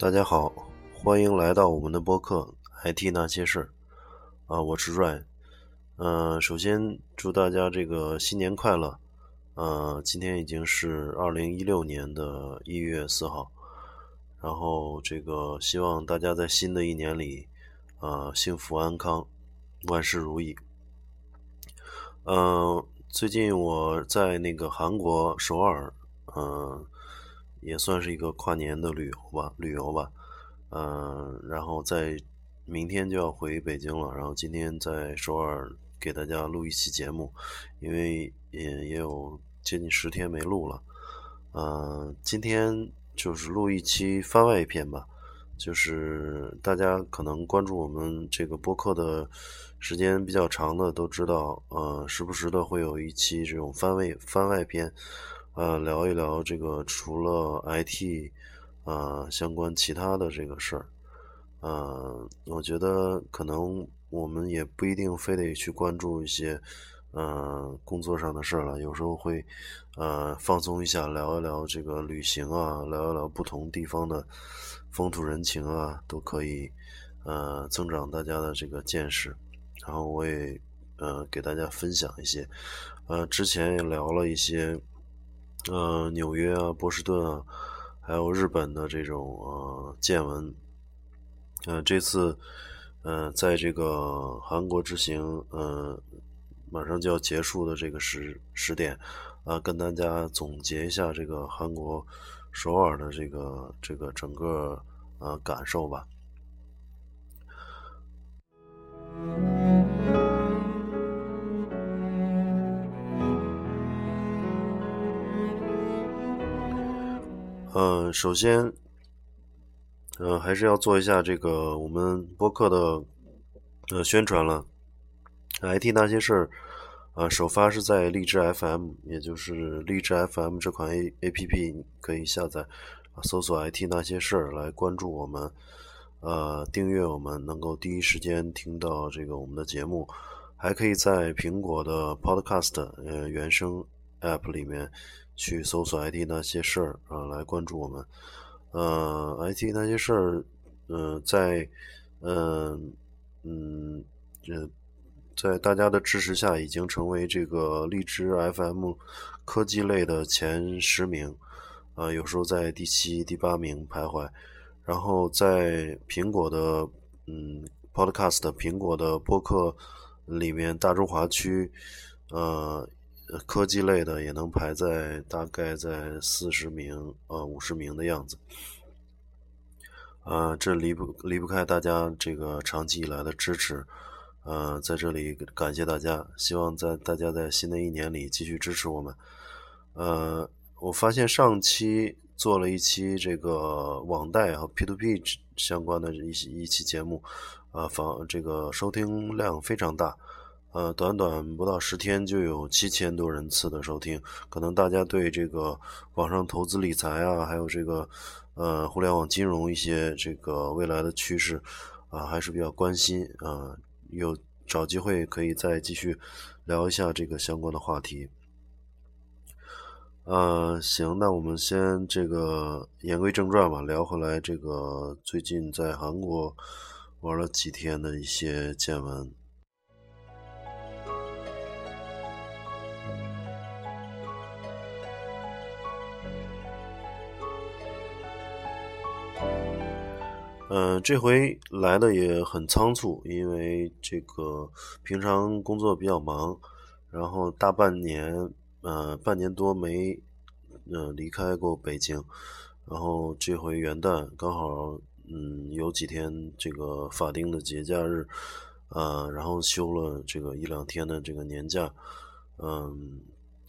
[0.00, 0.52] 大家好，
[0.94, 2.54] 欢迎来到我们的播客
[2.92, 3.70] 《IT 那些事儿》
[4.54, 5.24] 啊，我是 Ryan。
[5.96, 8.96] 嗯，首先祝大家这个新年快乐。
[9.54, 13.50] 呃，今天已经是二零一六年的一月四号，
[14.40, 17.48] 然后这个希望大家在新的一年里，
[17.98, 19.26] 呃，幸福安康，
[19.88, 20.54] 万事如意。
[22.22, 25.92] 嗯，最近我在那个韩国首尔，
[26.36, 26.86] 嗯。
[27.60, 30.10] 也算是一个跨年的旅游吧，旅游吧，
[30.70, 32.16] 嗯，然后在
[32.64, 37.32] 明天就要回北京了，然后今天在首尔给大家录一期节目，
[37.80, 40.82] 因为也也有接近十天没录了，
[41.52, 45.06] 嗯，今天就是录一期番外篇吧，
[45.56, 49.28] 就是大家可能关注我们这个播客的
[49.78, 54.92] 时间比较长的都知道，呃，时不时的会有一期这种番外番外篇。
[55.58, 58.30] 呃，聊一聊这个除了 IT，
[58.84, 60.86] 呃，相关其他的这个事儿，
[61.58, 66.60] 呃，我觉得可能我们也不一定非得去关注一些，
[67.10, 69.44] 呃，工作上的事儿了，有时候会，
[69.96, 74.24] 呃，放松一下，聊一聊这个旅行啊，聊一聊不同地方的
[74.92, 76.70] 风土人情啊，都可以，
[77.24, 79.34] 呃，增长大家的这个见识，
[79.84, 80.56] 然后我也，
[80.98, 82.48] 呃，给大家分享一些，
[83.08, 84.80] 呃，之前也聊了一些。
[85.70, 87.42] 呃，纽约啊，波士顿啊，
[88.00, 90.54] 还有日本的这种呃见闻，
[91.66, 92.38] 呃，这次
[93.02, 96.02] 呃在这个韩国之行，呃，
[96.70, 98.98] 马上就要结束的这个时时点，
[99.44, 102.04] 啊，跟大家总结一下这个韩国
[102.50, 104.82] 首尔的这个这个整个
[105.18, 106.06] 呃感受吧。
[117.74, 118.72] 嗯，首先，
[120.18, 123.02] 嗯，还是要做一下这个我们播客的
[123.90, 124.64] 呃宣传了。
[125.60, 126.50] IT 那些事儿，
[127.14, 132.64] 呃，首发是在荔枝 FM，也就是荔枝 FM 这款 A A P P 可以下载，
[133.22, 135.50] 搜索 IT 那些事儿来关注我们，
[136.20, 140.08] 呃，订阅我们，能够第一时间听到这个我们的节目。
[140.60, 143.84] 还可以在苹果的 Podcast 呃原声
[144.20, 144.90] App 里面。
[145.38, 148.04] 去搜索 IT 那些事儿啊，来关注我们。
[148.72, 150.44] 呃，IT 那些事儿，
[150.88, 151.66] 嗯，在
[152.20, 152.92] 嗯
[153.44, 154.04] 嗯
[154.42, 154.68] 这，
[155.36, 158.92] 在大家的支持下，已经成为这个荔枝 FM
[159.44, 161.32] 科技类的前十名
[161.94, 164.28] 啊，有时候在第七、第八名徘徊。
[164.84, 166.88] 然后在苹果的
[167.26, 169.74] 嗯 Podcast 苹果的播客
[170.26, 171.70] 里面，大中华区
[172.32, 172.88] 呃。
[173.46, 178.38] 科技类的也能排在大概在四十名呃五十名的样子，
[180.24, 183.84] 呃，这离不离不开大家这个长期以来的支持，
[184.44, 189.14] 呃，在这里感谢大家，希望在大家在新的一年里继续支持我们。
[189.92, 190.48] 呃，
[190.80, 195.22] 我发现上期做了一期这个网贷和 P to P
[195.56, 197.22] 相关的一一期节目，
[197.72, 200.16] 啊，访这个收听量非常大。
[200.78, 205.76] 呃，短短不到十天就有七千多人次的收听，可能大家对这个
[206.14, 208.08] 网上投资理财啊，还有这个
[208.54, 211.60] 呃互联网金融一些这个未来的趋势
[212.10, 213.76] 啊，还是比较关心啊。
[214.10, 214.38] 有
[214.68, 216.16] 找机会可以再继续
[216.64, 218.28] 聊一下这个相关的话题。
[220.22, 226.56] 呃，行，那我们先这个言归正传吧，聊回来这个最近在韩国
[227.22, 229.37] 玩了几天的一些见闻。
[240.70, 244.70] 嗯，这回来的也很仓促，因为这个
[245.02, 246.54] 平常工作比较忙，
[247.10, 248.50] 然后大半年，
[248.82, 250.20] 呃，半年多没，
[250.92, 252.22] 呃，离开过北京，
[252.84, 258.28] 然后这回元旦刚好，嗯，有几天这个法定的节假日，
[258.90, 261.90] 呃，然后休了这个一两天的这个年假，
[262.58, 263.22] 嗯，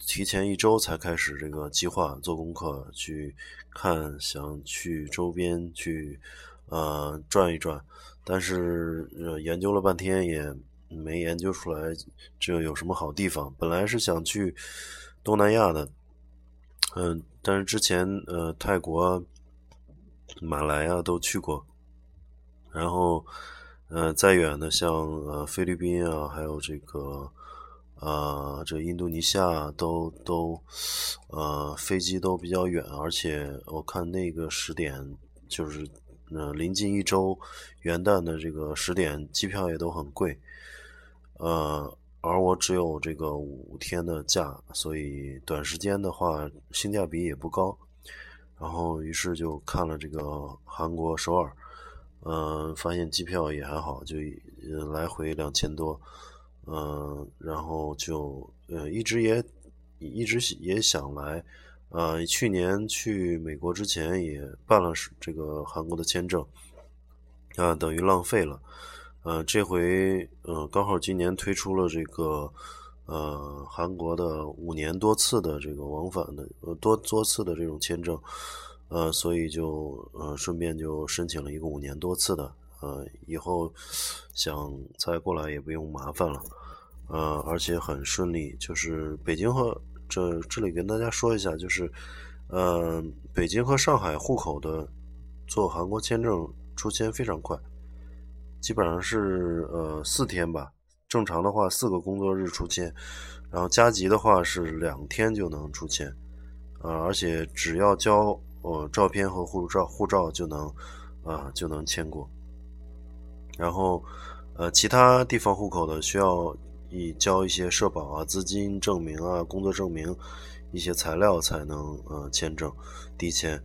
[0.06, 3.34] 提前一周才开始这个计划做功课，去
[3.70, 6.20] 看想去周边去。
[6.70, 7.84] 呃，转一转，
[8.24, 10.54] 但是呃，研究了半天也
[10.88, 11.92] 没研究出来
[12.38, 13.52] 这有什么好地方。
[13.58, 14.54] 本来是想去
[15.24, 15.88] 东南亚的，
[16.94, 19.20] 嗯，但是之前呃，泰国、
[20.40, 21.66] 马来啊都去过，
[22.70, 23.26] 然后
[23.88, 24.88] 呃，再远的像
[25.26, 27.28] 呃菲律宾啊，还有这个
[27.96, 30.62] 呃这印度尼西亚都都
[31.30, 35.16] 呃飞机都比较远，而且我看那个时点
[35.48, 35.84] 就是。
[36.32, 37.38] 呃临近一周
[37.82, 40.38] 元旦的这个十点，机票也都很贵，
[41.38, 47.76] 呃，而我只有这个五天的假，所以短时间的话性价比也不高，
[48.58, 51.52] 然后于是就看了这个韩国首尔，
[52.22, 54.16] 嗯，发现机票也还好，就
[54.92, 56.00] 来回两千多，
[56.66, 59.42] 嗯，然后就呃一直也
[59.98, 61.42] 一直也想来。
[61.90, 66.40] 呃，去年去美国之前也办了这个韩国的签证，
[67.56, 68.60] 啊，等于浪费了。
[69.24, 72.48] 呃，这回呃刚好今年推出了这个
[73.06, 78.16] 呃韩国的五年多次的这个往返的呃多多次的这种签证，
[78.88, 82.52] 呃，所以就呃顺便就申请了一个五年多次的，
[82.82, 83.72] 呃，以后
[84.32, 86.40] 想再过来也不用麻烦了，
[87.08, 89.76] 呃，而且很顺利，就是北京和。
[90.10, 91.90] 这这里跟大家说一下，就是，
[92.48, 93.02] 呃，
[93.32, 94.86] 北京和上海户口的
[95.46, 97.56] 做韩国签证出签非常快，
[98.60, 100.72] 基本上是呃四天吧，
[101.08, 102.92] 正常的话四个工作日出签，
[103.50, 106.12] 然后加急的话是两天就能出签，
[106.82, 110.66] 呃，而且只要交呃照片和护照护照就能
[111.22, 112.28] 啊就能签过，
[113.56, 114.04] 然后
[114.56, 116.54] 呃其他地方户口的需要。
[116.90, 120.14] 以交一些社保啊、资金证明啊、工作证明
[120.72, 122.72] 一些材料才能呃签证
[123.16, 123.60] 递签，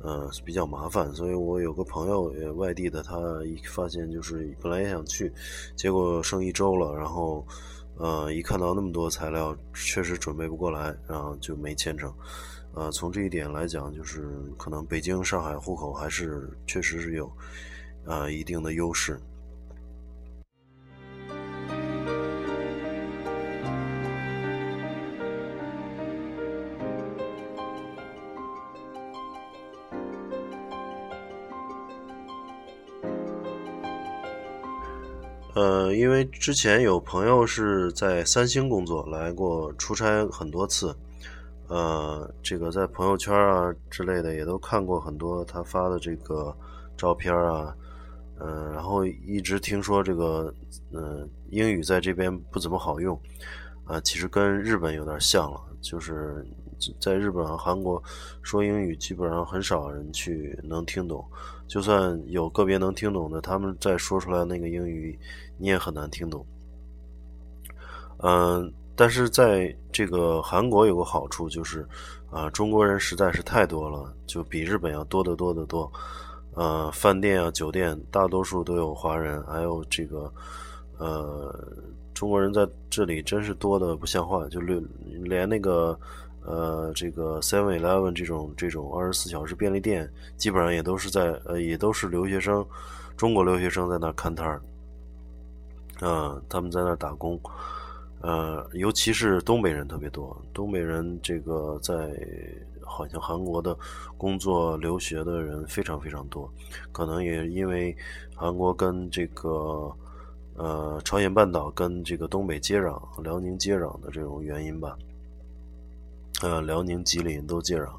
[0.00, 1.12] 呃比较麻烦。
[1.14, 5.32] 所以我有个朋友也外地的，他一发现就是本来也想去，
[5.76, 7.46] 结果剩一周了，然后
[7.96, 12.12] 呃一看到那么多材料，确实准备不过来，然后就没签成。
[12.74, 17.28] 呃，从这一点来讲，就是可能北京、上海户口还是确实是有
[18.04, 19.20] 啊一定的优势。
[35.92, 40.94] 因为之前有朋友是在三星工作，来过出差很多次，
[41.68, 46.56] 呃，这个在朋友圈啊之类的也都看过很多他发的这个
[46.96, 47.74] 照片啊，
[48.40, 50.52] 嗯，然后一直听说这个，
[50.92, 53.20] 嗯，英语在这边不怎么好用，
[53.84, 56.46] 啊，其实跟日本有点像了，就是
[57.00, 58.02] 在日本和韩国
[58.42, 61.24] 说英语基本上很少人去能听懂。
[61.66, 65.18] 就算有个别能听懂的，他们再说出来那个英语，
[65.58, 66.46] 你也很难听懂。
[68.22, 71.86] 嗯，但是在这个韩国有个好处就是，
[72.30, 75.92] 啊，中国人实在是太多了，就比日本要多得多得多。
[76.54, 80.32] 呃，饭店啊、酒店大多数都有华人，还有这个，
[80.96, 81.54] 呃，
[82.14, 84.82] 中国人在这里真是多的不像话，就连
[85.22, 86.00] 连那个。
[86.50, 92.66] 呃，这个 Seven Eleven 这种这种二十四小时便利店，基本上也都是在呃，也都是留学生，
[93.18, 94.62] 中国留学生在那看摊儿，
[96.00, 97.38] 啊，他们在那打工，
[98.22, 102.18] 呃，尤其是东北人特别多，东北人这个在
[102.80, 103.76] 好像韩国的
[104.16, 106.50] 工作留学的人非常非常多，
[106.92, 107.94] 可能也因为
[108.34, 109.92] 韩国跟这个
[110.56, 114.96] 呃朝鲜半岛跟这个东北接壤，辽宁接壤的这种原因吧。
[116.40, 117.90] 呃，辽宁、吉林都接壤，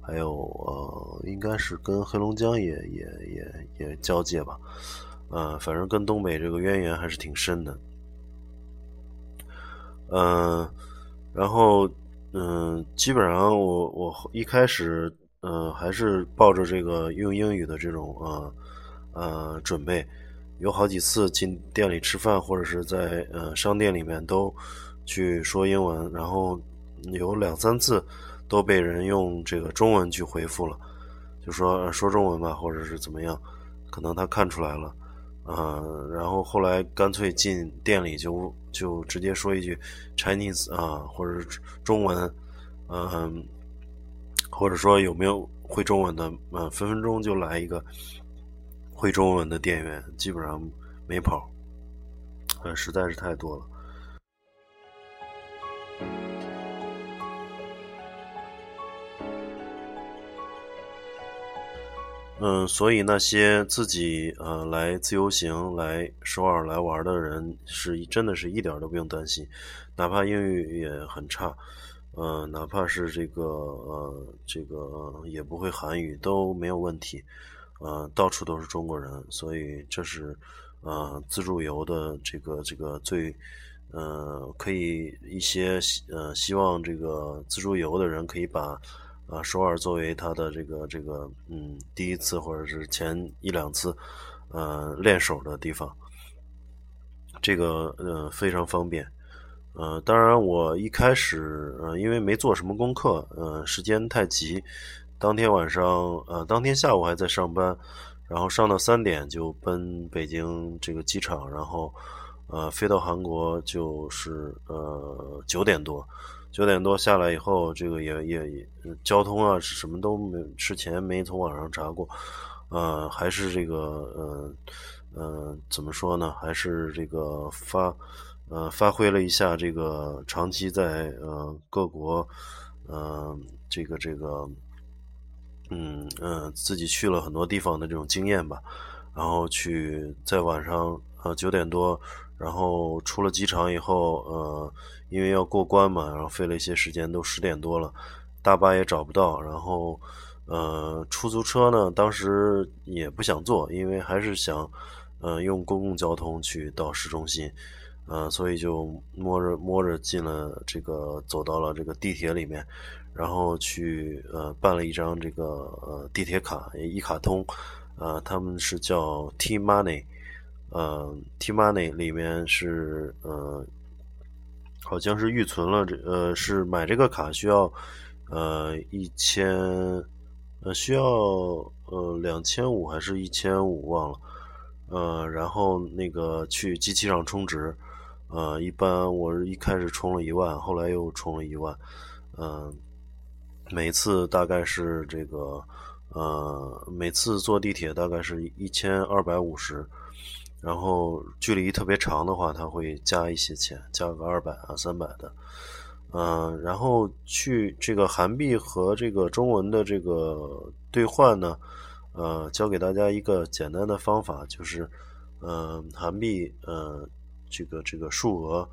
[0.00, 4.58] 还有呃，应该是跟黑龙江也也也也交界吧，
[5.28, 7.78] 呃，反正跟东北这个渊源还是挺深的。
[10.10, 10.66] 嗯，
[11.34, 11.86] 然后
[12.32, 18.54] 嗯，基本上我我一开始嗯还是抱着这个用英语的这种呃
[19.12, 20.02] 呃准备，
[20.58, 24.50] 有好几次进店里吃饭或者是在呃商店里面都
[25.04, 26.58] 去说英文，然后。
[27.12, 28.04] 有两三次
[28.48, 30.78] 都被人用这个中文去回复了，
[31.44, 33.40] 就说说中文吧，或者是怎么样，
[33.90, 34.94] 可能他看出来了，
[35.44, 39.78] 啊，然后后来干脆进店里就就直接说一句
[40.16, 41.46] Chinese 啊，或者
[41.84, 42.34] 中文，
[42.88, 43.44] 嗯，
[44.50, 47.84] 或者说有没有会中文的，嗯，分分钟就来一个
[48.92, 50.60] 会中文的店员，基本上
[51.06, 51.48] 没跑，
[52.62, 53.62] 呃，实在是太多了。
[62.40, 69.44] 嗯，所以那些自己呃来自由行来首尔来玩的人，是真的是一点都不用担心，
[69.96, 71.52] 哪怕英语也很差，
[72.12, 77.20] 呃，哪怕是这个呃这个也不会韩语都没有问题，
[77.80, 80.36] 呃，到处都是中国人，所以这是
[80.82, 83.34] 呃自助游的这个这个最
[83.90, 88.80] 呃可以一些呃希望这个自助游的人可以把
[89.28, 93.94] 啊，首尔作为他的这个这个嗯第一次或者是前一两次
[94.48, 95.94] 呃练手的地方，
[97.42, 99.06] 这个呃非常方便。
[99.74, 104.64] 呃，当然我一开始呃因为没做什么功课，呃时间太急，
[105.18, 105.84] 当天晚上
[106.26, 107.76] 呃当天下午还在上班，
[108.28, 111.94] 然后上到三点就奔北京这个机场，然后
[112.46, 116.04] 呃飞到韩国就是呃九点多。
[116.50, 118.68] 九点多下来以后，这个也也也
[119.04, 122.08] 交通啊，什么都没，之前没从网上查过，
[122.70, 123.76] 呃，还是这个
[124.16, 124.54] 呃
[125.14, 126.34] 呃怎么说呢？
[126.40, 127.94] 还是这个发
[128.48, 132.26] 呃发挥了一下这个长期在呃各国
[132.86, 133.38] 呃
[133.68, 134.48] 这个这个
[135.70, 138.60] 嗯嗯自己去了很多地方的这种经验吧，
[139.14, 142.00] 然后去在晚上呃九点多。
[142.38, 144.72] 然后出了机场以后，呃，
[145.08, 147.92] 因为要过关嘛，然后费了一些时间，都十点多了，
[148.42, 150.00] 大巴也找不到，然后，
[150.46, 154.70] 呃，出租车呢，当时也不想坐，因为还是想，
[155.20, 157.50] 呃，用公共交通去到市中心，
[158.06, 162.64] 呃，所以就摸着摸着进了这个，走到了这个地铁里面，
[163.12, 165.44] 然后去呃办了一张这个
[165.82, 167.44] 呃地铁卡，一卡通，
[167.96, 170.04] 呃，他们是叫 T Money。
[170.70, 173.64] 呃，T Money 里面是呃，
[174.82, 177.72] 好像是预存了这呃，是买这个卡需要
[178.28, 179.48] 呃一千
[180.60, 181.02] 呃需要
[181.86, 184.20] 呃两千五还是一千五忘了
[184.88, 187.74] 呃，然后那个去机器上充值
[188.28, 191.74] 呃，一般我是一开始充了一万，后来又充了一万，
[192.36, 192.70] 嗯，
[193.70, 195.64] 每次大概是这个
[196.10, 199.82] 呃，每次坐地铁大概是一千二百五十。
[200.60, 205.32] 然后距离特别长的话，他会加一些钱，加个二百啊、三百的，
[206.12, 211.56] 嗯，然后去这个韩币和这个中文的这个兑换呢，
[212.12, 214.90] 呃，教给大家一个简单的方法，就是，
[215.40, 217.08] 嗯，韩币，呃，
[217.48, 218.68] 这个这个数额，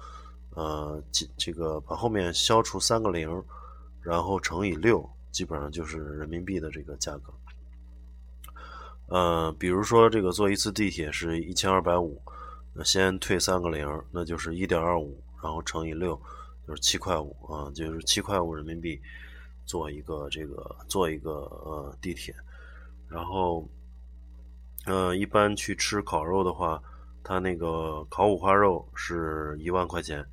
[0.55, 3.29] 呃，这这个把后面消除三个零，
[4.01, 7.31] 然后乘以六，基本上就是人民币的这个价格。
[9.07, 12.19] 呃，比如说这个坐一次地铁是一千二百五，
[12.73, 16.19] 那先退三个零，那就是一点二五，然后乘以六，
[16.67, 18.99] 就是七块五啊，就是七块五人民币
[19.65, 22.33] 坐一个这个坐一个呃地铁，
[23.07, 23.67] 然后
[24.85, 26.81] 呃一般去吃烤肉的话，
[27.23, 30.25] 他那个烤五花肉是一万块钱，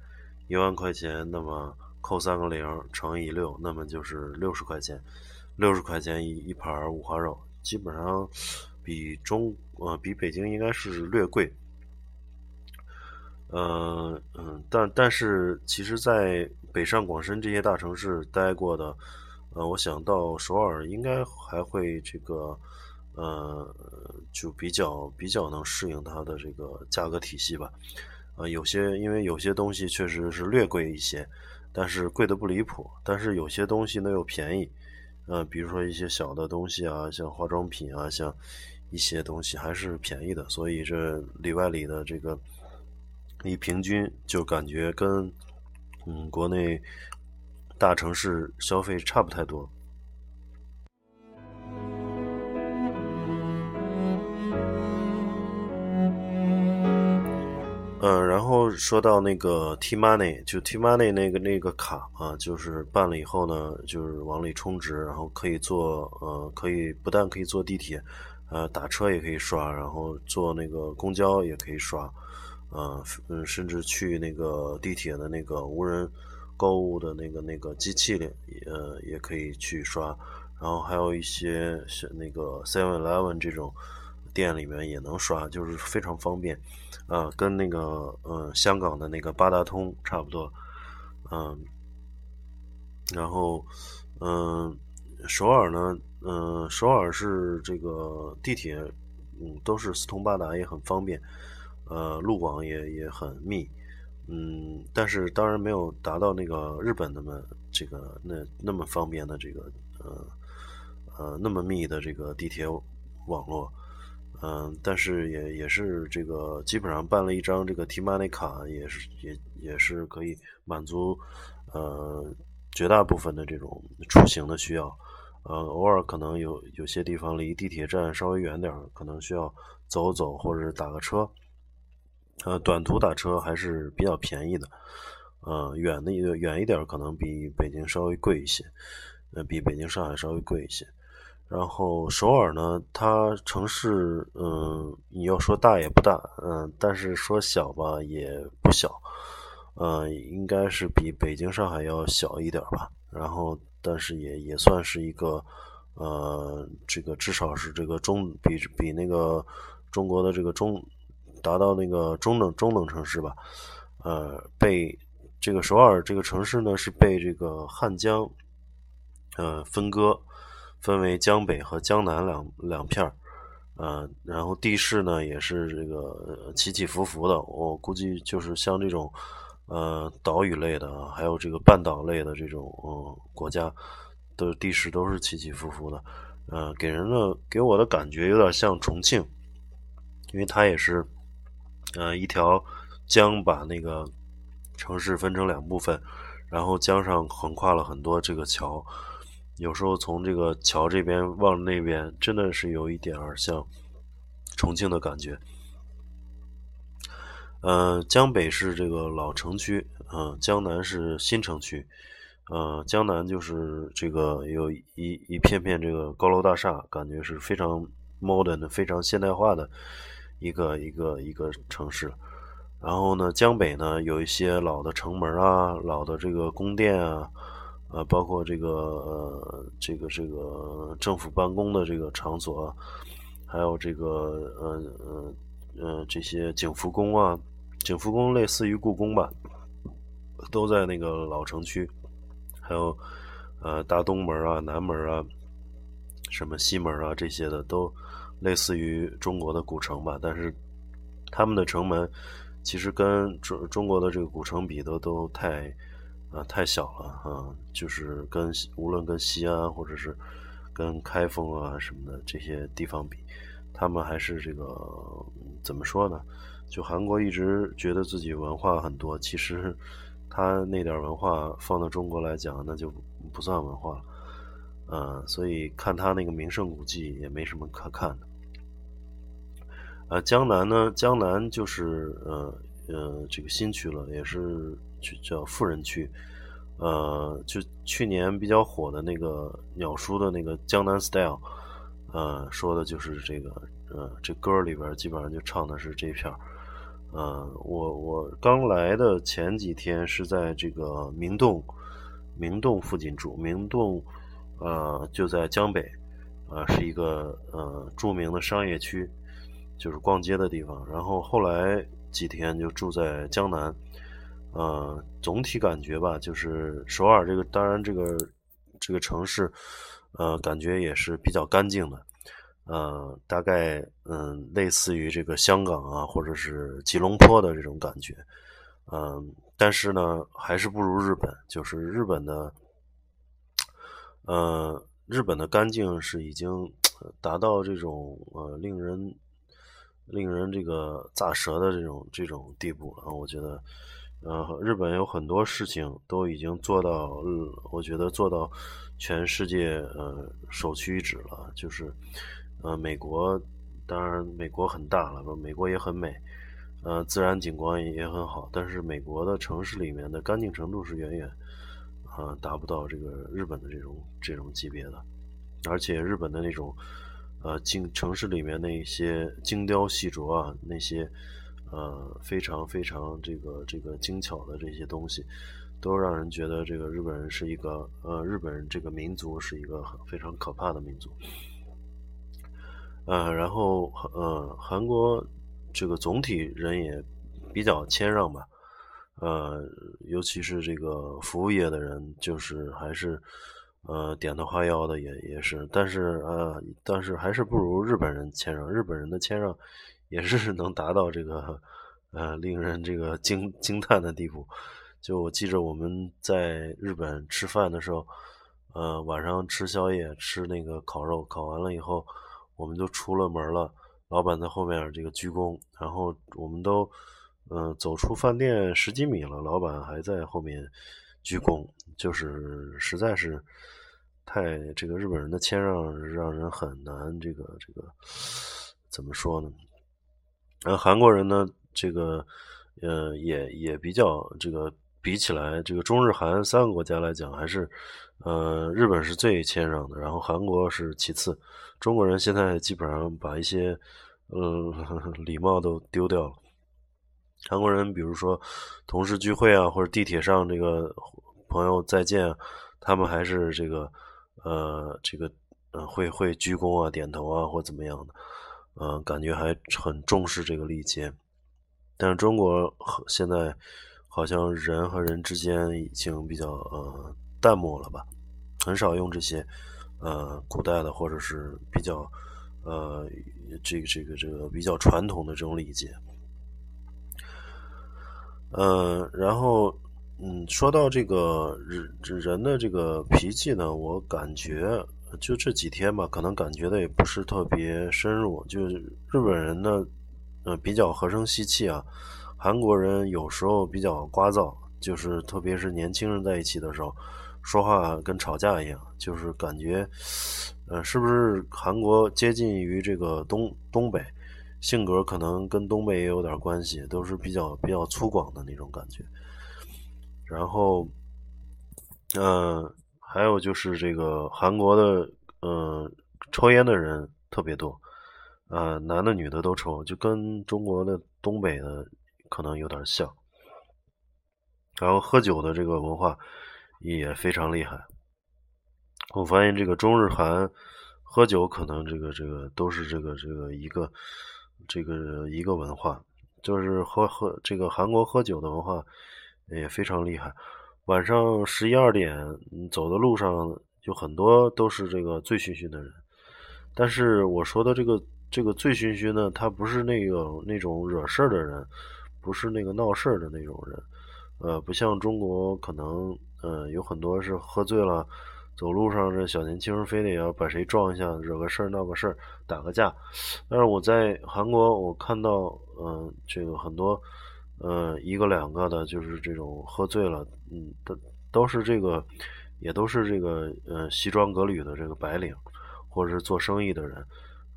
[0.48, 4.98] 一万块钱，那么扣三个零乘以六，那么就是六十块钱，
[5.56, 7.38] 六十块钱一一盘五花肉。
[7.62, 8.28] 基本上
[8.82, 11.52] 比中呃比北京应该是略贵，
[13.48, 18.96] 呃嗯，但但是其实，在北上广深这些大城市待过的，
[19.50, 22.58] 呃，我想到首尔应该还会这个
[23.14, 23.74] 呃
[24.32, 27.70] 就比较比较能适应它的这个价格体系吧，
[28.36, 31.28] 呃，有些因为有些东西确实是略贵一些，
[31.72, 34.70] 但是贵的不离谱，但是有些东西呢又便宜。
[35.26, 38.34] 呃，比如说一些小的东西啊，像化妆品啊，像
[38.90, 42.38] 一些东西还是便宜的，所以这里外里的这个
[43.44, 45.32] 一平均就感觉跟
[46.06, 46.80] 嗯国内
[47.78, 49.68] 大城市消费差不太多。
[58.04, 68.02] 嗯，然后说到那个 T Money，就 T Money 那个那个卡啊，就是办了以后呢，就是往里充值，然后可以坐呃，可以不但可以坐地铁，
[68.50, 72.12] 呃，打车也可以刷，然后坐那个公交也可以刷，
[72.70, 76.10] 呃，嗯，甚至去那个地铁的那个无人
[76.56, 78.28] 购物的那个那个机器里，
[78.66, 80.06] 呃，也可以去刷，
[80.60, 83.72] 然后还有一些是那个 Seven Eleven 这种。
[84.34, 86.58] 店里面也能刷，就是非常方便，
[87.06, 90.52] 啊，跟那个嗯香港的那个八达通差不多，
[91.30, 91.58] 嗯，
[93.14, 93.64] 然后
[94.20, 94.76] 嗯
[95.28, 98.76] 首尔呢，嗯首尔是这个地铁，
[99.38, 101.20] 嗯都是四通八达，也很方便，
[101.84, 103.68] 呃路网也也很密，
[104.28, 110.26] 嗯，但是当然没有达到那个日本那么这个那那么方便的这个呃
[111.18, 112.66] 呃那么密的这个地铁
[113.26, 113.70] 网络。
[114.42, 121.16] 嗯，但是也也是这个，基本上办了一张这个 T Money 卡，也是也也是可以满足
[121.72, 122.34] 呃
[122.72, 124.92] 绝大部分的这种出行的需要。
[125.44, 129.52] 呃，偶尔可能有有些地方离地铁站稍微远点，可能需要
[129.86, 131.28] 走走或者是打个车。
[132.44, 134.68] 呃，短途打车还是比较便宜的。
[135.40, 138.64] 呃，远的远一点可能比北京稍微贵一些。
[139.34, 140.84] 呃，比北京、上海稍微贵一些。
[141.52, 148.26] 然后首尔呢，它城市，嗯，你要说大也不大，嗯，但是说小吧也
[148.62, 148.90] 不小，
[149.74, 152.90] 嗯，应该是比北京、上海要小一点吧。
[153.10, 155.44] 然后，但是也也算是一个，
[155.92, 159.44] 呃，这个至少是这个中比比那个
[159.90, 160.82] 中国的这个中
[161.42, 163.34] 达到那个中等中等城市吧。
[164.02, 164.98] 呃，被
[165.38, 168.26] 这个首尔这个城市呢是被这个汉江，
[169.36, 170.18] 呃，分割。
[170.82, 173.14] 分为江北和江南两两片儿，
[173.76, 177.40] 呃，然后地势呢也是这个起起伏伏的。
[177.42, 179.10] 我估计就是像这种，
[179.66, 183.72] 呃，岛屿类的，还有这个半岛类的这种，嗯，国家
[184.36, 186.02] 的地势都是起起伏伏的，
[186.48, 189.24] 呃，给人的给我的感觉有点像重庆，
[190.32, 191.06] 因为它也是，
[191.94, 192.62] 呃，一条
[193.06, 194.04] 江把那个
[194.76, 196.02] 城市分成两部分，
[196.48, 198.84] 然后江上横跨了很多这个桥。
[199.62, 203.64] 有时候从这个桥这边望那边，真的是有一点儿像
[204.56, 205.38] 重庆的感觉。
[207.60, 211.86] 呃，江北是这个老城区，嗯，江南是新城区。
[212.50, 214.82] 呃，江南就是这个有一
[215.28, 217.86] 一片片这个高楼大厦，感觉是非常
[218.20, 219.70] modern 的、非常现代化的
[220.40, 222.12] 一个一个一个城市。
[222.80, 227.30] 然后呢，江北呢有一些老的城门啊，老的这个宫殿啊。
[227.94, 232.74] 呃，包括这个呃，这个这个政府办公的这个场所，
[233.44, 235.34] 还有这个呃呃
[235.78, 237.38] 呃这些景福宫啊，
[237.80, 239.30] 景福宫类似于故宫吧，
[240.50, 241.86] 都在那个老城区，
[242.62, 242.96] 还有
[243.60, 245.22] 呃大东门啊、南门啊、
[246.30, 247.92] 什么西门啊这些的，都
[248.40, 250.54] 类似于中国的古城吧，但是
[251.30, 252.10] 他们的城门
[252.62, 255.70] 其实跟中中国的这个古城比都都太。
[256.32, 257.54] 啊，太小了啊！
[257.74, 260.16] 就是跟无论跟西安或者是
[260.72, 263.18] 跟开封啊什么的这些地方比，
[263.74, 264.64] 他们还是这个
[265.62, 266.18] 怎么说呢？
[266.70, 269.76] 就韩国一直觉得自己文化很多，其实
[270.30, 272.90] 他那点文化放到中国来讲，那就
[273.30, 274.04] 不算文化了。
[274.86, 278.26] 呃，所以看他那个名胜古迹也没什么可看的。
[280.08, 284.74] 呃，江南呢，江南就是呃呃这个新区了，也是。
[285.02, 286.08] 就叫富人区，
[286.78, 291.38] 呃，就去年比较火的那个鸟叔的那个《江南 Style》，
[292.12, 293.50] 呃，说的就是这个，
[293.90, 296.38] 呃，这歌里边基本上就唱的是这片儿。
[297.10, 301.62] 呃，我我刚来的前几天是在这个明洞，
[302.38, 304.02] 明洞附近住，明洞，
[304.58, 305.84] 呃，就在江北，
[306.48, 309.10] 呃，是一个呃著名的商业区，
[309.76, 310.86] 就是逛街的地方。
[310.88, 313.74] 然后后来几天就住在江南。
[314.54, 318.04] 呃，总体感觉吧，就是首尔这个，当然这个
[318.78, 319.50] 这个城市，
[320.18, 322.04] 呃，感觉也是比较干净的，
[322.64, 328.14] 呃，大概嗯，类似于这个香港啊，或者是吉隆坡的这种感觉，
[328.92, 332.52] 嗯，但是呢，还是不如日本，就是日本的，
[334.26, 336.70] 呃，日本的干净是已经
[337.22, 339.14] 达到这种呃令人
[340.04, 343.58] 令人这个咋舌的这种这种地步了，我觉得。
[344.24, 347.20] 呃，日本有很多事情都已经做到，
[347.72, 348.48] 我觉得做到
[348.96, 351.50] 全世界呃首屈一指了。
[351.56, 351.92] 就是，
[352.62, 353.40] 呃，美国
[353.84, 356.14] 当然美国很大了，美国也很美，
[356.84, 358.48] 呃，自然景观也很好。
[358.52, 361.28] 但是美国的城市里面的干净程度是远远
[362.04, 365.02] 啊达不到这个日本的这种这种级别的。
[365.68, 366.72] 而且日本的那种
[367.42, 371.10] 呃精城市里面那些精雕细琢啊那些。
[371.72, 375.24] 呃，非常非常这个这个精巧的这些东西，
[375.80, 381.10] 都让人觉得这个日本人是一个呃，日本人这个民族是一个非常可怕的民族。
[383.06, 385.26] 呃，然后呃，韩国
[385.72, 387.02] 这个总体人也
[387.54, 388.46] 比较谦让吧，
[389.16, 389.66] 呃，
[390.00, 393.18] 尤其是这个服务业的人，就是还是
[393.86, 399.56] 呃点头哈腰的也也是，但是呃，但是还是不如日本人谦让，日本人的谦让。
[400.12, 401.58] 也是能达到这个，
[402.10, 404.46] 呃，令人这个惊惊叹的地步。
[405.00, 408.06] 就我记着我们在日本吃饭的时候，
[408.74, 412.06] 呃，晚上吃宵夜吃那个烤肉，烤完了以后，
[412.56, 413.72] 我们就出了门了，
[414.08, 416.88] 老板在后面这个鞠躬，然后我们都，
[417.48, 420.62] 呃，走出饭店十几米了，老板还在后面
[421.22, 423.42] 鞠躬，就是实在是
[424.26, 427.88] 太这个日本人的谦让，让人很难这个这个
[428.90, 429.50] 怎么说呢？
[430.64, 432.24] 然后，韩国人呢，这个，
[432.80, 437.68] 呃，也也比较这个比起来，这个中日韩三个国家来讲，还是
[438.24, 441.36] 呃日本是最谦让的，然后韩国是其次。
[441.80, 443.76] 中国人现在基本上把一些
[444.28, 444.72] 呃
[445.26, 446.32] 礼貌都丢掉了。
[447.48, 448.40] 韩国人比如说
[448.86, 450.94] 同事聚会啊，或者地铁上这个
[451.48, 452.32] 朋友再见，
[452.78, 453.90] 他们还是这个
[454.44, 455.28] 呃这个
[455.72, 458.14] 呃会会鞠躬啊、点头啊或怎么样的，
[458.74, 461.12] 嗯，感觉还很重视这个礼节。
[461.96, 462.74] 但是中国
[463.06, 463.54] 现在
[464.08, 468.04] 好像人和人之间已经比较呃淡漠了吧，
[468.64, 469.46] 很少用这些
[470.00, 472.10] 呃古代的或者是比较
[472.64, 473.08] 呃
[473.62, 475.94] 这个这个这个比较传统的这种礼节。
[478.50, 479.74] 嗯，然后
[480.18, 484.84] 嗯，说到这个人人的这个脾气呢，我感觉
[485.20, 488.74] 就这几天吧，可能感觉的也不是特别深入，就是
[489.12, 489.84] 日本人呢。
[490.44, 491.80] 呃，比较和声细气啊。
[492.36, 496.92] 韩国人有时候比较聒噪，就是特别是年轻人在一起的时候，
[497.44, 499.88] 说话跟吵架一样，就是感觉，
[500.66, 504.04] 呃，是不是韩国接近于这个东东北，
[504.60, 509.04] 性格可能跟东北也有点关系，都是比较比较粗犷的那种感觉。
[510.24, 510.88] 然后，
[512.18, 512.68] 嗯，
[513.12, 515.06] 还有就是这个韩国的，
[515.42, 515.92] 嗯，
[516.32, 517.78] 抽烟的人特别多。
[518.48, 521.86] 啊，男的女的都抽，就跟中国的东北的
[522.30, 523.10] 可能有点像。
[524.80, 526.16] 然后喝酒的这个文化
[526.80, 527.78] 也非常厉害。
[529.14, 530.50] 我发现这个中日韩
[531.02, 533.90] 喝酒可能这个这个都是这个这个一个
[534.66, 536.02] 这个一个文化，
[536.42, 538.82] 就是喝喝这个韩国喝酒的文化
[539.48, 540.32] 也非常厉害。
[540.86, 542.16] 晚上十一二点
[542.70, 545.90] 走的路上就很多都是这个醉醺醺的人，
[546.74, 548.02] 但是我说的这个。
[548.32, 551.62] 这个醉醺醺呢，他不是那个那种惹事儿的人，
[552.22, 553.82] 不是那个闹事儿的那种人，
[554.38, 558.06] 呃，不像中国可能，呃，有很多是喝醉了，
[558.56, 562.16] 走路上这小年轻非得要把谁撞一下，惹个事儿闹个事儿，
[562.46, 562.90] 打个架。
[563.50, 566.98] 但是我在韩国，我看到，嗯，这个很多，
[567.62, 570.98] 呃，一个两个的，就是这种喝醉了，嗯，都
[571.30, 572.04] 都是这个，
[572.58, 575.32] 也都是这个，呃，西装革履的这个白领，
[575.88, 577.06] 或者是做生意的人。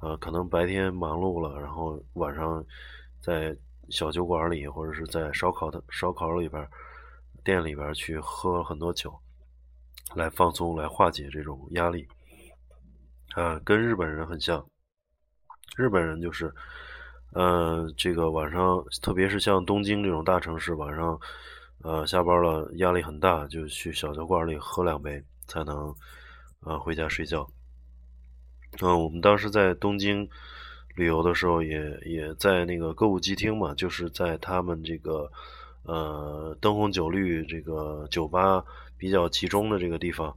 [0.02, 2.64] 呃，可能白天忙碌了，然后晚上
[3.20, 3.58] 在
[3.90, 6.68] 小酒馆里或者是在烧烤的烧烤里边
[7.44, 9.12] 店里边去喝很多酒，
[10.14, 12.08] 来放松，来化解这种压力。
[13.36, 14.64] 啊，跟日本人很像，
[15.76, 16.54] 日本人就是，
[17.36, 21.20] 呃，这个晚上，特别是像东京这种大城市，晚上，
[21.82, 25.94] 呃，下班了压力很大，就去小酒馆里喝两杯才能，
[26.62, 27.46] 呃，回家睡觉。
[28.80, 30.30] 嗯，我们当时在东京
[30.96, 35.30] 旅游的时候，也也在那个歌舞伎町嘛，就是在他们这个
[35.84, 38.64] 呃灯红酒绿、这个酒吧
[38.98, 40.34] 比较集中的这个地方，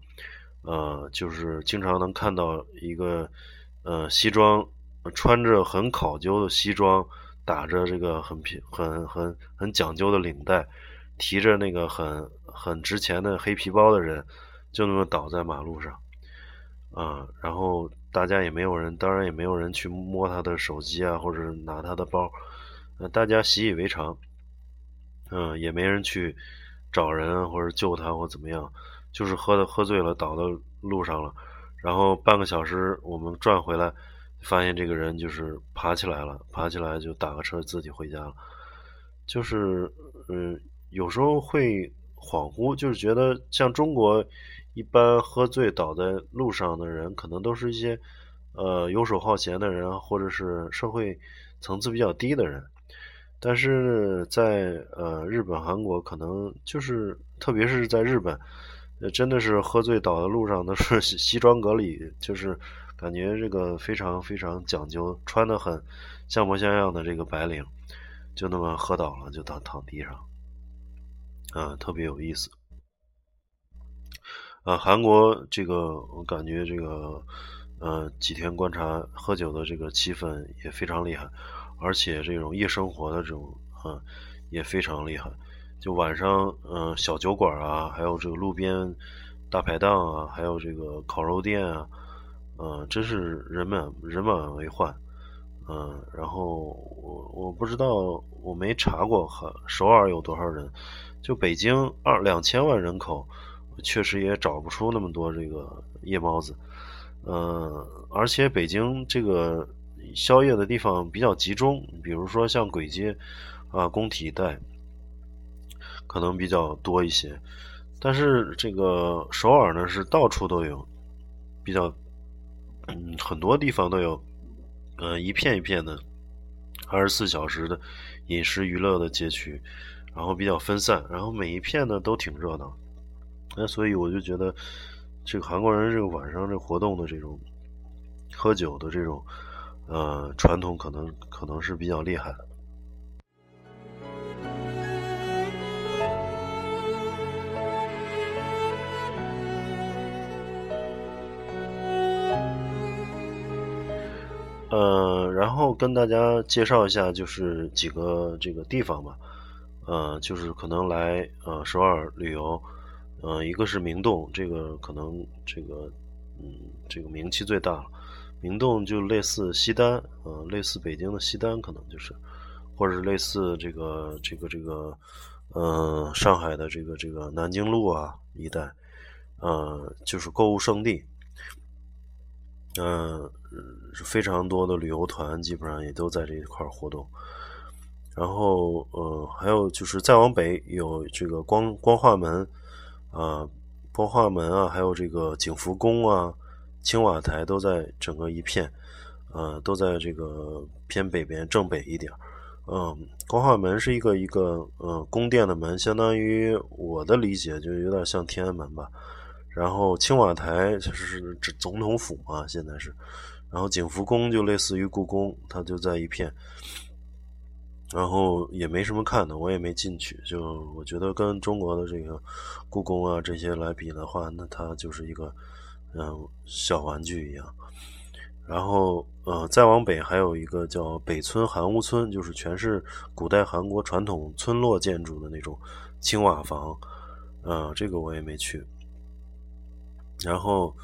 [0.63, 3.31] 呃，就是经常能看到一个
[3.85, 4.67] 呃西装
[5.11, 7.07] 穿着很考究的西装，
[7.45, 10.67] 打着这个很皮很很很讲究的领带，
[11.19, 14.25] 提着那个很很值钱的黑皮包的人，
[14.73, 15.99] 就那么倒在马路上，
[16.93, 17.91] 啊，然后。
[18.11, 22.33] 大家也没有人，当然也没有人去摸他的手机啊，或者拿他的包，
[22.99, 24.17] 呃，大家习以为常，
[25.31, 26.35] 嗯，也没人去
[26.91, 28.73] 找人或者救他或怎么样，
[29.13, 30.43] 就是喝的喝醉了倒在
[30.81, 31.35] 路上了，
[31.77, 33.93] 然后半个小时我们转回来，
[34.41, 38.33] 发现这个人就是爬起来了，爬起来就打个车自己回家了，
[39.27, 39.93] 就是
[40.29, 44.25] 嗯，有时候会恍惚，就是觉得像中国。
[44.75, 47.99] 一般喝醉倒在路上的人，可能都是一些，
[48.53, 51.19] 呃，游手好闲的人，或者是社会
[51.61, 52.63] 层次比较低的人。
[53.41, 58.39] 但是在呃日本、韩国，可能就是特别是在日本，
[59.13, 62.57] 真的是喝醉倒在路上都是 西装革履，就是
[62.99, 65.81] 感觉这个非常非常讲究，穿的很
[66.27, 67.65] 像模像样的这个白领，
[68.35, 70.29] 就那么喝倒了就躺躺地上，
[71.53, 72.51] 啊，特别有意思。
[74.65, 77.25] 啊，韩国这个我感觉这个，
[77.79, 81.27] 呃，几天观察喝酒的这个气氛也非常厉害，
[81.81, 84.03] 而且这种夜生活的这种，嗯，
[84.51, 85.31] 也非常厉害。
[85.81, 88.93] 就晚上，嗯，小酒馆啊，还有这个路边
[89.49, 91.89] 大排档啊，还有这个烤肉店啊，
[92.59, 94.95] 嗯，真是人满人满为患。
[95.69, 99.29] 嗯，然后我我不知道，我没查过，
[99.67, 100.69] 首尔有多少人？
[101.23, 103.27] 就北京二两千万人口。
[103.85, 106.53] 确实也找不出那么多这个夜猫子，
[107.25, 109.69] 嗯，而且北京这个
[110.17, 113.17] 宵夜的地方比较集中，比如说像簋街
[113.71, 114.59] 啊、工体一带，
[116.09, 117.41] 可能比较多一些。
[118.01, 120.85] 但是这个首尔呢，是到处都有，
[121.63, 121.95] 比较
[122.89, 124.21] 嗯很多地方都有，
[124.97, 125.99] 呃一片一片的
[126.89, 127.79] 二十四小时的
[128.29, 129.61] 饮食娱乐的街区，
[130.15, 132.75] 然后比较分散，然后每一片呢都挺热闹。
[133.57, 134.55] 那所以我就觉得，
[135.25, 137.39] 这个韩国人这个晚上这活动的这种
[138.35, 139.23] 喝酒的这种
[139.87, 142.48] 呃传统，可能可能是比较厉害的。
[155.39, 159.17] 然后跟大家介绍一下，就是几个这个地方吧。
[159.87, 162.61] 呃，就是可能来呃首尔旅游。
[163.21, 165.91] 呃，一个是明洞，这个可能这个，
[166.41, 166.49] 嗯，
[166.89, 167.85] 这个名气最大了。
[168.41, 172.15] 明洞就类似西单，呃，类似北京的西单，可能就是，
[172.77, 174.97] 或者是类似这个这个这个，
[175.53, 178.71] 呃，上海的这个这个南京路啊一带，
[179.41, 181.05] 呃，就是购物圣地。
[182.81, 183.29] 嗯，
[184.05, 187.07] 非常多的旅游团基本上也都在这一块活动。
[188.17, 192.47] 然后，呃，还有就是再往北有这个光光化门。
[193.11, 193.49] 啊，
[193.91, 196.33] 光化门啊，还有这个景福宫啊，
[196.83, 198.71] 青瓦台都在整个一片，
[199.33, 202.13] 呃，都在这个偏北边正北一点
[202.67, 202.95] 嗯，
[203.27, 208.87] 光化门是一个一个呃宫殿的门，相当于我的理解就有点像天安门吧。
[209.49, 212.95] 然后青瓦台就是指总统府嘛，现在是。
[213.51, 216.33] 然后景福宫就类似于故宫，它就在一片。
[217.91, 220.21] 然后也没什么看的，我也没进去。
[220.27, 222.23] 就我觉得跟中国的这个
[222.69, 225.35] 故宫啊这些来比的话，那它就是一个
[225.95, 227.55] 嗯小玩具一样。
[228.47, 232.85] 然后呃再往北还有一个叫北村韩屋村，就是全是
[233.15, 235.59] 古代韩国传统村落建筑的那种
[235.99, 236.77] 青瓦房，
[237.43, 238.63] 呃这个我也没去。
[240.21, 240.77] 然后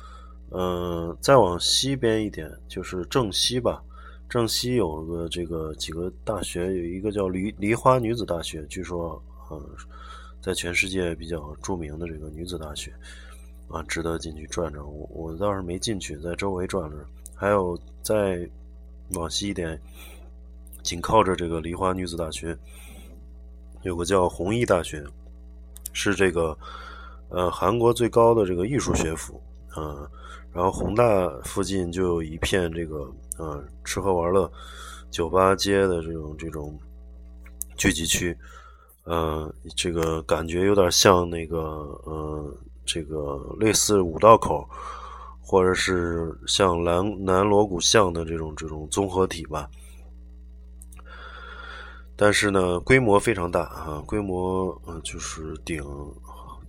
[0.57, 3.83] 嗯再往西边一点就是正西吧。
[4.29, 9.61] 正西有个这个几个大学，有一个叫梨梨花女子大学，据说呃，
[10.41, 12.93] 在全世界比较著名的这个女子大学，
[13.69, 14.85] 啊，值得进去转转。
[14.85, 17.05] 我我倒是没进去，在周围转转。
[17.35, 18.49] 还有再
[19.11, 19.79] 往西一点，
[20.83, 22.57] 紧靠着这个梨花女子大学，
[23.83, 25.05] 有个叫弘毅大学，
[25.93, 26.57] 是这个
[27.29, 29.41] 呃韩国最高的这个艺术学府，
[29.77, 30.09] 嗯，
[30.55, 33.11] 然后宏大附近就有一片这个。
[33.37, 34.49] 呃，吃喝玩乐、
[35.11, 36.79] 酒吧街的这种这种
[37.77, 38.33] 聚集区，
[39.07, 41.59] 嗯，这个感觉有点像那个，
[42.05, 44.65] 呃，这个类似五道口，
[45.43, 49.69] 或者是像南南锣鼓巷的这种这种综合体吧。
[52.15, 55.83] 但是呢，规模非常大啊，规模嗯就是顶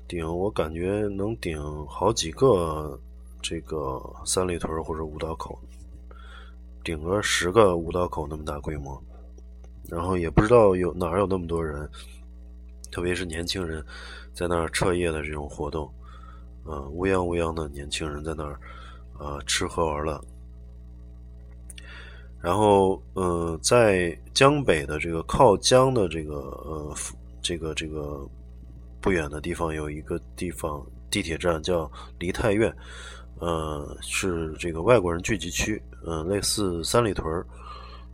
[0.08, 3.00] 顶，我感觉能顶好几个
[3.48, 5.60] 这个三里屯或者五道口。
[6.84, 9.00] 顶个十个五道口那么大规模，
[9.90, 11.88] 然后也不知道有哪有那么多人，
[12.92, 13.84] 特别是年轻人
[14.34, 15.86] 在那儿彻夜的这种活动，
[16.64, 18.60] 啊，乌泱乌泱的年轻人在那儿
[19.18, 20.20] 啊吃喝玩乐。
[22.40, 26.96] 然后，嗯，在江北的这个靠江的这个呃
[27.42, 28.30] 这个这个
[29.02, 32.72] 不远的地方，有一个地方地铁站叫梨泰院。
[33.40, 37.46] 呃，是这个外国人聚集区，嗯，类似三里屯儿，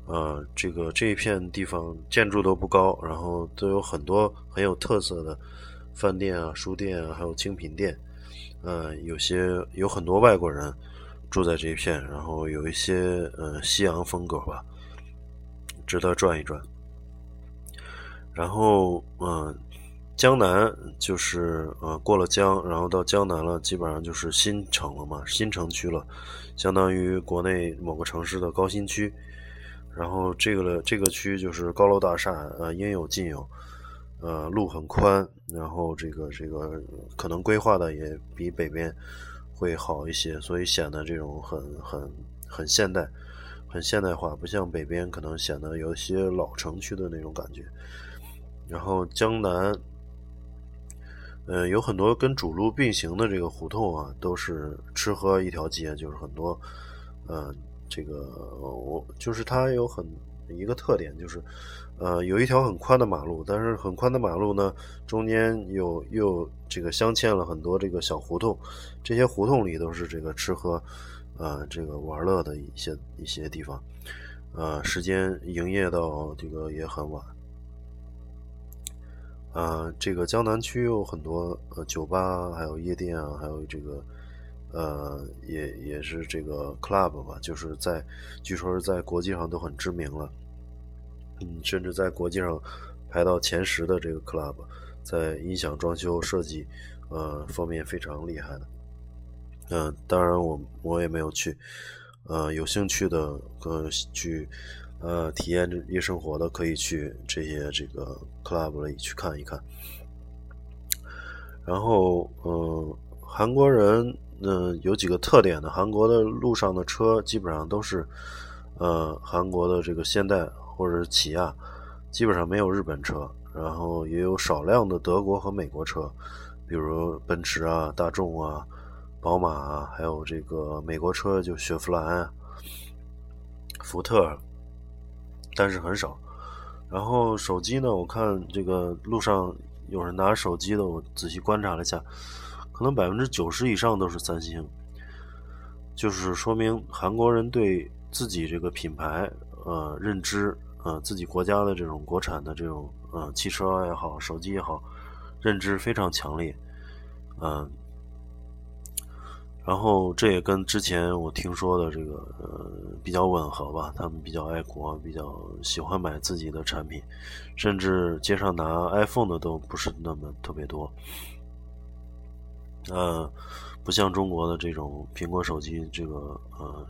[0.08, 5.38] 呃，这个这一片地方建筑都不高，然后都有很多很有特色的
[5.94, 7.96] 饭店啊、书店啊，还有精品店，
[8.64, 10.74] 呃，有些有很多外国人
[11.30, 14.66] 住在这一片，然后有一些呃西洋风格吧，
[15.86, 16.60] 值得转一转。
[18.34, 19.56] 然后，嗯。
[20.22, 26.06] 江南就是呃过了江，然后到江南了，基本上就是新城了嘛，新城区了，
[26.56, 29.12] 相当于国内某个城市的高新区。
[29.96, 33.50] 然后这个了这个区就是高楼大厦，呃应有尽有，
[34.20, 36.80] 呃路很宽，然后这个这个
[37.16, 38.96] 可能规划的也比北边
[39.56, 42.08] 会好一些，所以显得这种很很
[42.48, 43.10] 很现代，
[43.68, 47.66] 很现代化，不像北边可能显得有一些老城区的那种感觉。
[48.70, 49.74] 然后江南。
[51.48, 56.60] 呃，有很多跟主路并行的这个胡同啊，都是吃喝一条街，就是很多，
[57.28, 57.54] 呃，
[57.90, 60.06] 这个我就是它有很
[60.50, 61.42] 一个特点，就是
[61.98, 64.74] 呃，有一条很宽的马路，但是很宽的马路呢，
[65.08, 68.58] 中间有又这个镶嵌了很多这个小胡同，
[69.04, 70.82] 这些胡同里都是这个吃喝，
[71.38, 73.82] 呃，这个玩乐的一些一些地方，
[74.54, 77.24] 呃，时间营业到这个也很晚。
[79.54, 84.02] 呃，这个江南区有很多呃酒吧，还有夜店啊，还有这个
[84.72, 88.02] 呃也也是这个 club 吧，就是在
[88.42, 90.32] 据说是在国际上都很知名了，
[91.42, 92.58] 嗯，甚至在国际上
[93.10, 94.56] 排到前十的这个 club，
[95.04, 96.66] 在音响装修设计
[97.10, 98.68] 呃方面非常厉害的。
[99.70, 101.58] 嗯，当然我我也没有去，
[102.24, 104.48] 呃，有兴趣的呃去。
[105.02, 109.60] 呃，体验这夜生活的可以去这些这个 club 里去看一看。
[111.66, 115.70] 然后，嗯，韩国人，嗯，有几个特点的。
[115.70, 118.08] 韩国的路上的车基本上都是，
[118.78, 121.54] 呃，韩国的这个现代或者起亚，
[122.12, 123.30] 基本上没有日本车。
[123.54, 126.10] 然后也有少量的德国和美国车，
[126.66, 128.66] 比如奔驰啊、大众啊、
[129.20, 132.30] 宝马啊，还有这个美国车就雪佛兰、
[133.84, 134.38] 福特。
[135.56, 136.18] 但是很少，
[136.90, 137.94] 然后手机呢？
[137.94, 139.54] 我看这个路上
[139.90, 142.02] 有人拿手机的，我仔细观察了一下，
[142.72, 144.66] 可能百分之九十以上都是三星，
[145.96, 149.30] 就是说明韩国人对自己这个品牌
[149.66, 154.82] 呃认知，呃自己国家的这种国产的这种呃汽车也好，手机也好，
[155.42, 156.56] 认知非常强烈，
[157.42, 157.70] 嗯。
[159.64, 162.28] 然后这也跟之前我听说的这个
[163.04, 167.02] 比较吻合吧，他们比较爱国，比较喜欢买自己的产品，
[167.56, 170.92] 甚至街上拿 iPhone 的都不是那么特别多，
[172.90, 173.30] 呃，
[173.84, 176.86] 不像中国的这种苹果手机这个呃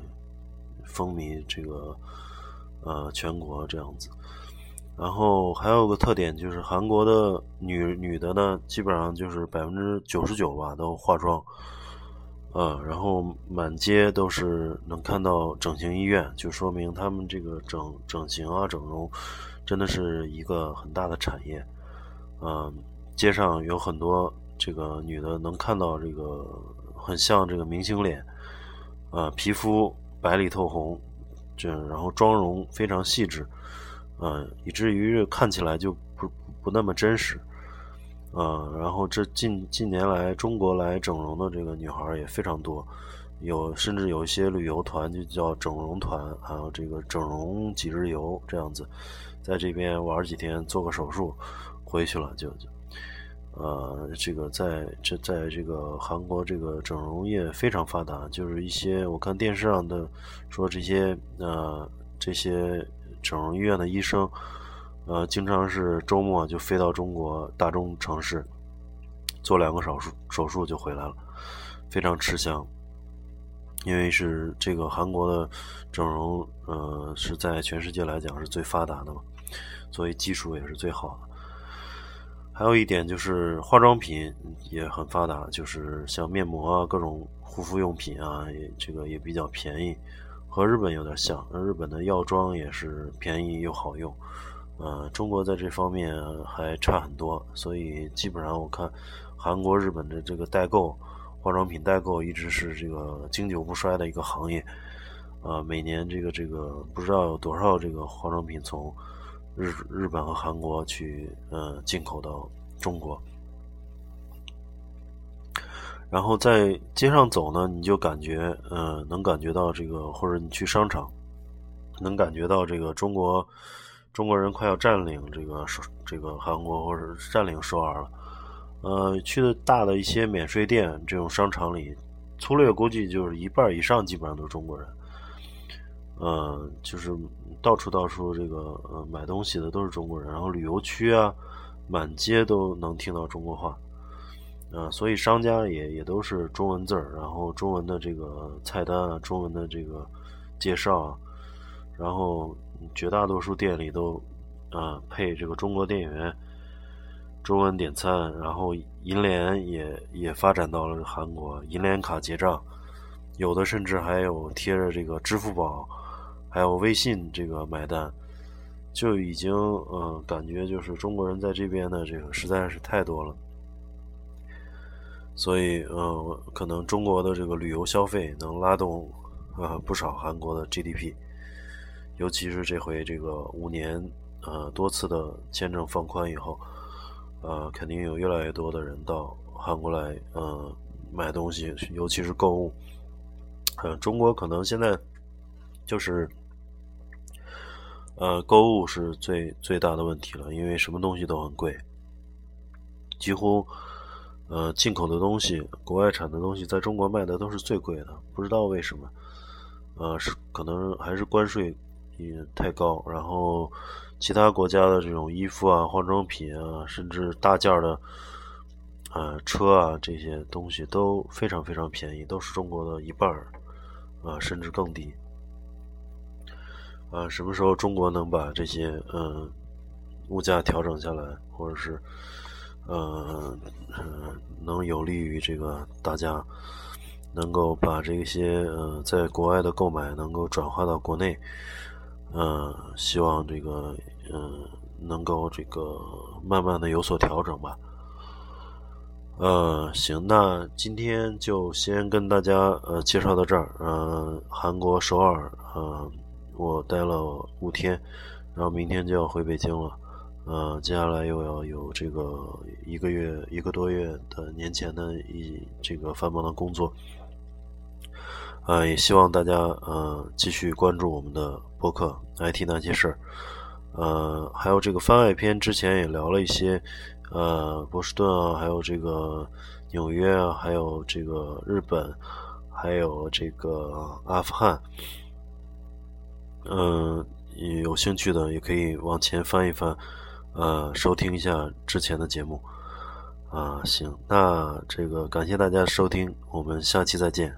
[0.83, 1.95] 风靡这个
[2.83, 4.09] 呃全国这样子。
[4.97, 11.41] 然后还有个特点就是韩国的女女的呢，基本上就是百分之九十九吧都化妆。
[12.53, 19.09] 呃，然后满街都是能看到整形医院，就说明他们这个整整形啊、整容，
[19.65, 21.65] 真的是一个很大的产业。
[22.41, 22.73] 嗯，
[23.15, 26.45] 街上有很多这个女的能看到这个
[26.93, 28.21] 很像这个明星脸，
[29.11, 30.99] 呃，皮肤白里透红，
[31.55, 33.47] 这然后妆容非常细致，
[34.19, 36.29] 嗯，以至于看起来就不
[36.61, 37.39] 不那么真实。
[38.33, 42.87] 嗯，然后这近近年来，中国来整容的这个女孩也非常多，
[43.41, 48.87] 有甚至有一些旅游团就叫整容团，还有这个整容几日游这样子，
[49.41, 51.35] 在这边玩几天，做个手术，
[51.83, 52.69] 回去了就就，
[53.53, 60.07] 呃，这个在这在这个韩国这个整容业非常发达，就是一些我看电视上的
[60.49, 61.85] 说这些呃
[62.17, 62.87] 这些
[63.21, 64.29] 整容医院的医生。
[65.05, 68.45] 呃，经常是周末就飞到中国大中城市，
[69.43, 71.13] 做两个手术，手术就回来了，
[71.89, 72.65] 非常吃香。
[73.83, 75.49] 因为是这个韩国的
[75.91, 79.19] 整容，呃，是在全世界来讲是最发达的嘛，
[79.91, 81.35] 所以技术也是最好的。
[82.53, 84.31] 还有一点就是化妆品
[84.69, 89.97] 也很发达，就是像面膜啊，各种护肤用品啊，也这个也比较便宜，
[90.47, 91.43] 和日本有点像。
[91.51, 94.15] 日本的药妆也是便宜又好用。
[94.83, 96.11] 呃，中国在这方面
[96.43, 98.91] 还差很多，所以基本上我看
[99.37, 100.97] 韩国、日本的这个代购
[101.39, 104.65] 化妆品代购一直是这个经久不衰的一个行业。
[105.43, 108.91] 呃，每年这个这个不知道有多少这个化妆品从
[109.55, 113.21] 日日本和韩国去呃进口到中国，
[116.09, 121.07] 然后在街上走呢，你就感觉呃能感觉到这个，或者你去商场
[121.99, 123.47] 能感觉到这个中国。
[124.13, 128.09] 中国人快要占领这个首这个韩国，或者占领首尔了。
[128.81, 131.95] 呃，去的大的一些免税店这种商场里，
[132.37, 134.85] 粗略估计就是一半以上基本上都是中国人。
[136.17, 137.15] 呃，就是
[137.61, 138.57] 到处到处这个
[138.91, 141.33] 呃买东西的都是中国人，然后旅游区啊，
[141.87, 143.77] 满街都能听到中国话。
[144.71, 150.05] 呃，所以商家也也都是中文字儿，然后中文的这个菜单啊，中文的这个
[150.59, 151.15] 介绍啊，
[151.97, 152.53] 然后。
[152.93, 154.21] 绝大多数店里都，
[154.71, 156.33] 啊，配这个中国店员，
[157.43, 158.73] 中文点餐，然后
[159.03, 162.61] 银联也也发展到了韩国，银联卡结账，
[163.37, 165.87] 有的甚至还有贴着这个支付宝，
[166.49, 168.11] 还有微信这个买单，
[168.93, 173.35] 就已经，嗯，感觉就是中国人在这边的这个实在是太多了，
[175.35, 179.09] 所以，嗯，可能中国的这个旅游消费能拉动，
[179.57, 181.13] 啊，不少韩国的 GDP。
[182.17, 184.03] 尤其是这回这个五年，
[184.43, 186.59] 呃，多次的签证放宽以后，
[187.41, 190.75] 呃，肯定有越来越多的人到韩国来，呃，
[191.11, 192.71] 买东西，尤其是购物。
[193.83, 194.95] 呃，中国可能现在
[195.85, 196.29] 就是，
[198.15, 201.75] 呃，购物是最最大的问题了，因为什么东西都很贵，
[203.19, 203.65] 几乎
[204.47, 209.09] 呃进口的东西、国外产的东西在中国卖的都是最贵的，不知道为什么，
[209.95, 211.75] 呃是可能还是关税
[212.21, 213.71] 也太高，然后
[214.19, 217.99] 其他国家的这种衣服啊、化妆品啊，甚至大件的。
[219.13, 223.45] 呃，车啊，这些东西都非常非常便宜，都是中国的一半儿，
[224.23, 225.13] 啊，甚至更低。
[227.11, 229.51] 啊，什么时候中国能把这些嗯
[230.29, 232.01] 物价调整下来，或者是
[232.87, 233.53] 呃
[233.99, 236.41] 嗯能有利于这个大家
[237.33, 241.37] 能够把这些呃在国外的购买能够转化到国内，
[242.33, 243.95] 嗯，希望这个
[244.31, 244.67] 嗯
[244.99, 245.99] 能够这个
[246.43, 247.77] 慢慢的有所调整吧。
[249.37, 253.73] 呃，行，那今天就先跟大家呃介绍到这儿。
[253.79, 256.11] 呃，韩国首尔，呃，
[256.55, 257.23] 我待了
[257.59, 257.99] 五天，
[258.53, 259.97] 然后明天就要回北京了。
[260.45, 266.91] 呃，接下来又要有这个一个月一个多月的年前的一这个繁忙的工作。
[268.65, 272.15] 呃，也希望大家呃继续关注我们的播客
[272.51, 273.19] 《IT 那些事儿》。
[274.01, 276.81] 呃，还有这个番外篇，之前也聊了一些。
[277.31, 279.49] 呃，波士顿啊，还有这个
[279.91, 282.13] 纽约啊，还有这个日本，
[282.69, 284.77] 还有这个阿富汗。
[286.65, 287.25] 嗯，
[287.83, 289.95] 有兴趣的也可以往前翻一翻，
[290.51, 292.61] 呃，收听一下之前的节目。
[293.49, 297.55] 啊，行，那这个感谢大家收听，我们下期再见。